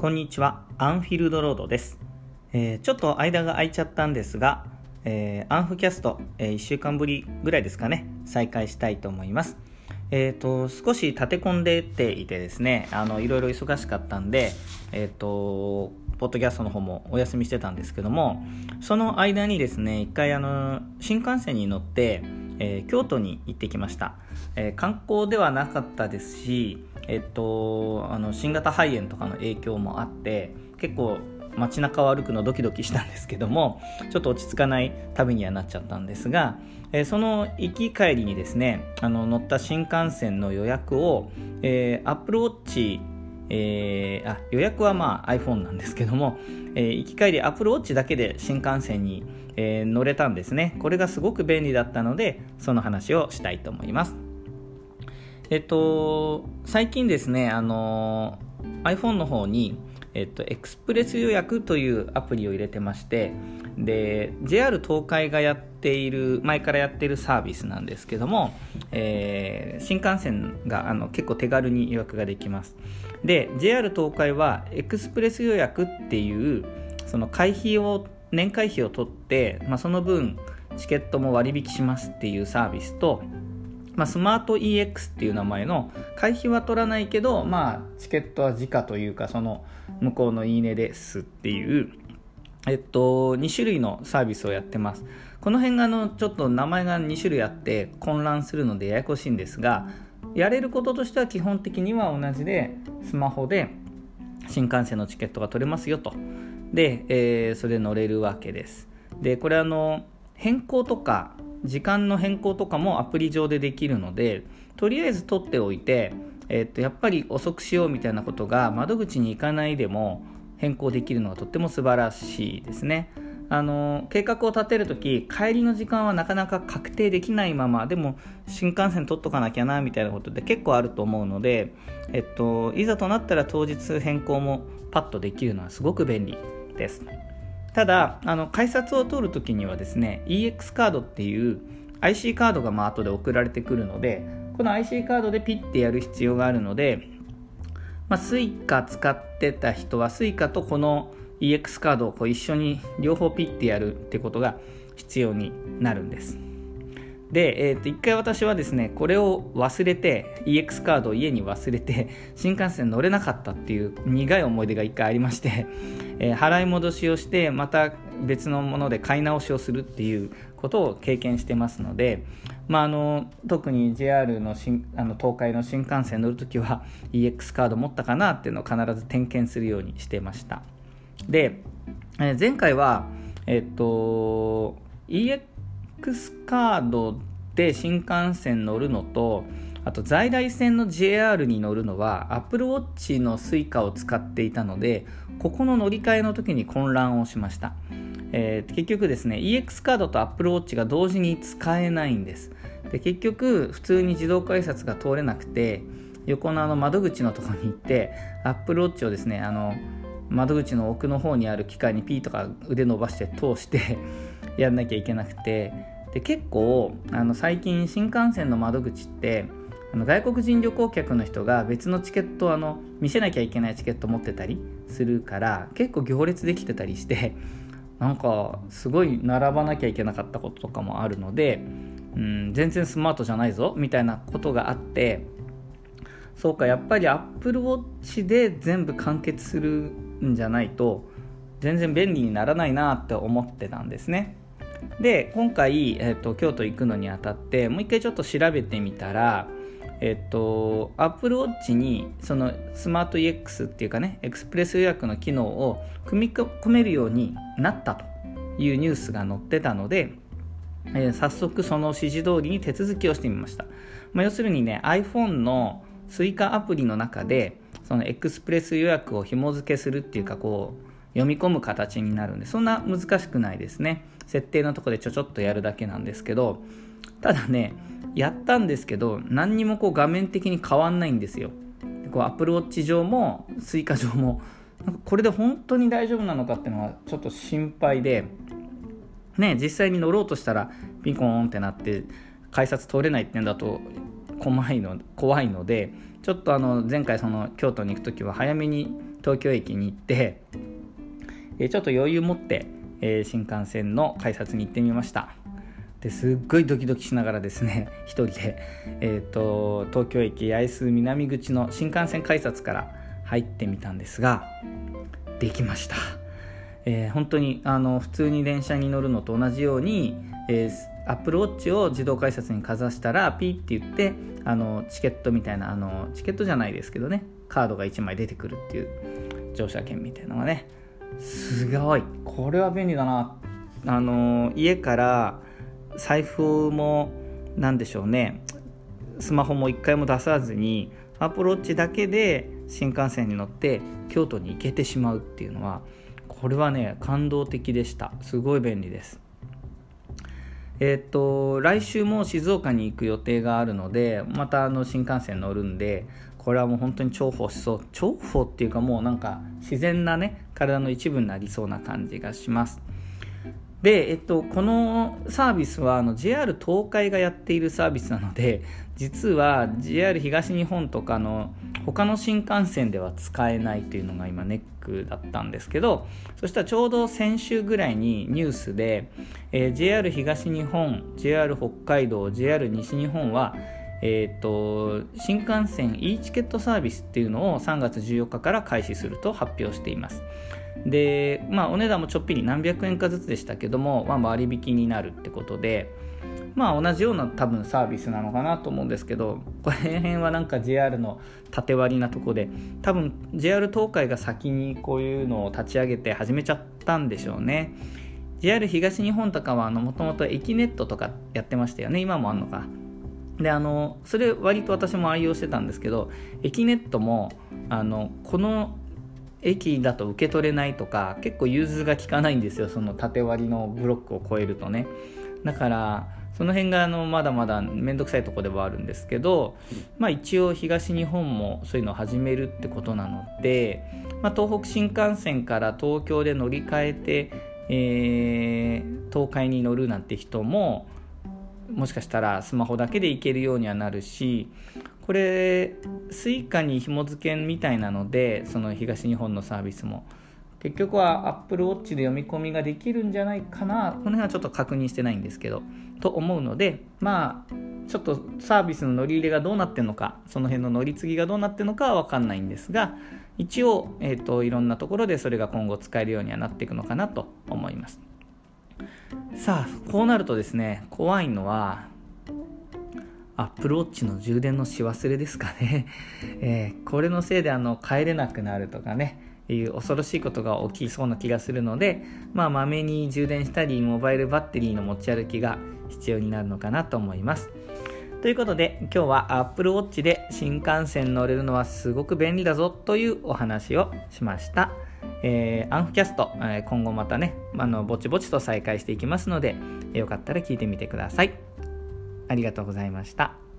[0.00, 1.98] こんにちは、アンフィールドロードです。
[2.54, 4.64] えー、ちょっと間が空いちゃったんですが、
[5.04, 9.58] えー、アンフキャスト、えー、1週間ぶりぐらいですかね、再開したいと思います。
[10.10, 14.52] えっ、ー、と、少し立て込んでていてですね、あの、いろいろ忙しかったんで、
[14.92, 18.42] えっ、と、ポッドキャストの方もお休みしてたんですけども、
[18.80, 22.22] その間にですね、一回あの、新幹線に乗って、
[22.58, 24.14] え京都に行ってきました。
[24.56, 31.18] え観光ではなかったですし、えっと、あの新型肺炎とかの影響もあって結構
[31.56, 33.80] 街中を歩くのドキドキしたんですけども
[34.10, 36.58] ちょっと落ち着かない旅にはなっちゃったんですが、
[36.92, 41.30] えー、その行き帰りにですねあの乗った新幹線の予約を、
[41.62, 43.00] えー、Apple Watch
[43.52, 46.38] えー、あ予約はまあ iPhone なんですけども、
[46.76, 49.24] えー、行き帰り Apple Watch だけで新幹線に、
[49.56, 50.76] えー、乗れたんですね。
[50.78, 54.29] これがすごく便利だったのでその話をしたいと思います。
[55.50, 58.38] えっと、最近ですね、あの
[58.84, 59.76] iPhone の方に、
[60.14, 63.32] えっと、エクスプレス予約というアプリを入れてまして、
[63.76, 68.54] で、JR 東海がやっている、前からやっているサービスなんですけども、
[68.92, 72.76] えー、新幹線があの結構手軽に予約ができます。
[73.24, 76.64] で、JR 東海はエクスプレス予約っていう、
[77.06, 80.38] その会費を、年会費を取って、まあ、その分、
[80.76, 83.24] チケットも割引しますっていうサービスと、
[83.96, 89.64] まあ、スマート EX っていう名前の会費は取らないけど、まあ、チケットは時価というかその
[90.00, 91.92] 向こうのいいねですっていう、
[92.66, 95.04] えっと、2種類のサービスをやってます。
[95.40, 99.88] この辺があのちょっと名前が2種類あって混乱するのでややこしいんですが
[100.34, 102.76] やれることとしては基本的には同じで
[103.08, 103.70] スマホで
[104.48, 106.12] 新幹線のチケットが取れますよと。
[106.72, 108.88] で、えー、それ乗れるわけです。
[109.20, 110.04] でこれあの
[110.40, 111.32] 変更とか
[111.64, 114.42] 時間の変更とかもアプリ上でできるので
[114.76, 116.14] とりあえず取っておいて、
[116.48, 120.24] えー、っとやっぱり遅くしようみたいなことが窓口に行かないでも
[120.56, 123.12] 変更できるのがとっても素晴らしいですね。
[123.50, 131.74] あの計画を立てるとき帰りの時間はなかなか確定できないままでも新幹線取っとかなきゃなみたいなことって結構あると思うので、
[132.12, 134.62] えっと、いざとなったら当日変更も
[134.92, 136.38] パッとできるのはすごく便利
[136.78, 137.02] です。
[137.74, 141.60] ただあの改札を通るときにはですね EX カードっていう
[142.00, 144.24] IC カードがまあ後で送られてくるので
[144.56, 147.08] この IC カードでピッてやる必要があるので、
[148.08, 154.58] まあ、Suica 使ってた人は Suica とこの EX カードをこう一緒に両方ピッてやるってことが
[154.96, 156.38] 必要になるんです。
[157.32, 165.66] で、えー、と1回私はですねこれを忘れて EX カードを家に忘れて新幹線乗れなかったっていう苦い思い出が1回ありまして、
[166.20, 167.92] えー、払い戻しをしてまた
[168.22, 172.24] 別のもので買い直しをするっていうことを経験してますので、
[172.68, 180.62] まあ、あの特に JR の新あの東海の新幹線乗るときは EX カード持ったかなっていうのを必ず点検するようにしてました。
[181.28, 181.62] で、
[182.18, 183.06] えー、前回は
[183.46, 184.76] えっ、と
[185.08, 185.40] EX
[186.46, 187.18] カード
[187.54, 189.44] で新幹線乗るのと
[189.84, 195.06] あと在来線の JR に乗るのは Apple Watch の Suica を使っていたので
[195.38, 197.72] ここの乗り換えの時に混乱をしました、
[198.32, 202.50] えー、結局ですね EX カードと Apple Watch が同時に使えないんです。
[202.90, 205.82] で結局普通に自動改札が通れなくて
[206.26, 208.10] 横のあの窓口のところに行って
[208.44, 209.74] Apple Watch をですねあの
[210.28, 213.96] 窓口の奥の方にある機械にピーとか腕伸ばして通して
[214.58, 215.72] やんなきゃいけなくて。
[216.12, 219.44] で結構あの最近新幹線の窓口って
[219.92, 224.58] あの外国人旅行客の人が別のチケットあの見せなきゃいけないチケット持ってたり
[224.88, 227.34] するから結構行列できてたりして
[227.98, 231.60] なんかすごい並ばなきゃいけなかったこととかもあるので、
[232.16, 235.26] うん、全然スマートじゃないぞみたいなことがあって
[236.36, 239.92] そうかやっぱり Apple Watch で全部完結する
[240.24, 241.04] んじゃないと
[241.60, 244.36] 全然便利にならないなって思ってたんですね。
[244.98, 249.46] で今回、えーと、京都行くのにあたってもう一回ちょっと調べてみたら
[250.00, 258.04] えっ、と Apple Watch にそのスマート EX っていうかねエクスプレス予約の機能を組み込めるようになったと
[258.58, 260.12] いうニュースが載ってたので、
[260.86, 263.66] えー、早速その指示通りに手続きをしてみました、
[264.12, 274.04] まあ、要するにね iPhone の Suica アプリの中でそのエクスプレス予約を紐付けするっていうかこう読み込む形になるんでそんな難しくないですね。
[274.26, 276.62] 設定のとこでちょちょっとやるだけなんですけど
[277.20, 277.74] ただね
[278.14, 281.50] やったんですけど何にもこう画面的に変わんないんですよ。
[282.12, 284.40] こう Apple Watch 上も Suica 上も
[284.84, 288.24] なんかこれで本当に大丈夫なのかっていうのはちょっと心配で
[289.38, 290.70] ね実際に乗ろうとしたら
[291.02, 292.04] ピンコーンってなって
[292.50, 293.80] 改札通れないってんだと
[294.40, 295.92] 怖いの怖いので
[296.22, 300.40] ちょっとあの前回その京都に行く時は早めに東京駅に行って、
[301.58, 302.66] ちょっと余裕持って、
[303.24, 305.34] 新幹線の改札に行ってみました。
[306.00, 308.56] ですっごいドキドキしながらですね 一人で、
[309.00, 312.94] えーと、東京駅八重洲南口の新幹線改札から
[313.24, 314.44] 入ってみたんですが
[315.38, 315.96] できました、
[316.84, 320.16] えー、本当にあの普通に電車に乗るのと同じように、
[320.48, 324.14] えー、アップルウォッチを自動改札にかざしたらピーって言って
[324.44, 328.88] あのチケットみたいなあのチケットじゃないですけどねカードが1枚出てくるっていう
[329.54, 330.66] 乗車券みたいなのがね
[331.18, 332.02] すごい。
[332.24, 333.36] これは便利だな。
[333.86, 335.40] あの家から
[335.96, 337.10] 財布も
[337.56, 338.42] 何でしょうね。
[339.18, 345.82] スマホも1回も出さずにアプローチだけで新幹線に乗って京都に行けてしまうっていうのは
[346.28, 348.12] これはね感動的でした。
[348.22, 349.20] すごい便利です。
[350.78, 356.06] えっ、と来週も静岡に行く予定があるのでまたあの新幹線乗るんで
[356.38, 357.80] これはもう本当に重宝しそう。
[357.92, 362.80] 重宝っていうかもうなんか自然なね体の一部になりそうな感じがします。
[363.82, 368.62] で、えっと、このサービスはあの JR 東海がやっているサービスなので
[368.96, 371.54] 実は JR 東日本とかの
[371.86, 376.06] 他の新幹線では使えないというのが今ネックだったんですけど
[376.36, 379.10] そしたらちょうど先週ぐらいにニュースで、
[379.52, 383.54] えー、JR 東日本 JR 北海道 JR 西日本は
[384.02, 390.22] えーと、新幹線 e チケットサービスっていうのを3月14日から開始すると発表しています。
[390.86, 395.92] で、まあ、お値段もちょっぴり何百円かずつでしたけども、まあ、割引になるってことで
[396.54, 402.48] まあ同じような多分サービスなのかなと思うんですけどこの辺はなんか JR の縦割りなとこで
[402.82, 407.72] 多分 JR 東海が先にこういうのを立ち上げて始めちゃったんでしょうね。
[408.40, 412.00] JR 東日本とかはもともと駅ネットとかやってましたよね。
[412.00, 412.64] 今もあんのか。
[413.38, 416.10] であのそれ割と私も愛用してたんですけど
[416.42, 417.30] エキネットも
[417.70, 418.76] あのこの
[419.42, 424.86] 駅だと受け取れないとか結構融通が利かないんですよその縦割りのブロックを超えるとね。
[425.44, 426.08] だから
[426.40, 429.56] その辺があのまだまだ面倒くさいとこではあるんですけど、
[429.98, 433.82] まあ、一応東日本もそういうのを始めるってことなので、
[434.22, 437.30] まあ、東北新幹線から東京で乗り換えて、
[437.68, 440.86] えー、東海に乗るなんて人も
[441.70, 444.48] もしかしたらスマホだけでいけるようにはなるし
[445.10, 445.74] これ
[446.10, 450.06] Suica に紐付けみたいなのでその東日本のサービスも。
[450.60, 453.90] 結局は Apple Watch で読み込みができるんじゃないかな。
[453.90, 455.62] この辺はちょっと確認してないんですけど。
[456.00, 457.54] と思うのでまあ
[457.88, 462.94] ちょっとサービスの乗り入れがどうなってるのかその辺の乗り継ぎがどうなってるのかは分かんないんですが
[463.36, 467.98] 一応、えーといろんなところでそれが今後使えるようにはなっていくのかなと思います。
[469.34, 471.89] さあこうなるとですね怖いのは
[473.40, 475.86] アップルウォッチの充電のし忘れですかね、
[476.42, 482.02] えー、これのせいであの帰れなくなるとかねいう恐ろしいことが起きそうな気がするので
[482.34, 485.56] まあまめに充電したりモバイルバッテリーの持ち歩きが
[485.88, 487.50] 必要になるのかなと思います
[488.20, 494.70] ということで今日は Apple Watch で新幹線乗れるのはすごく便利だぞというお話をしました。
[495.22, 499.54] えー、アンフキャスト、え、今後またね、あの、ぼちぼちと再開していきますので、
[499.92, 501.49] よかったら聞いてみてください。
[502.30, 503.49] ありがとうございました。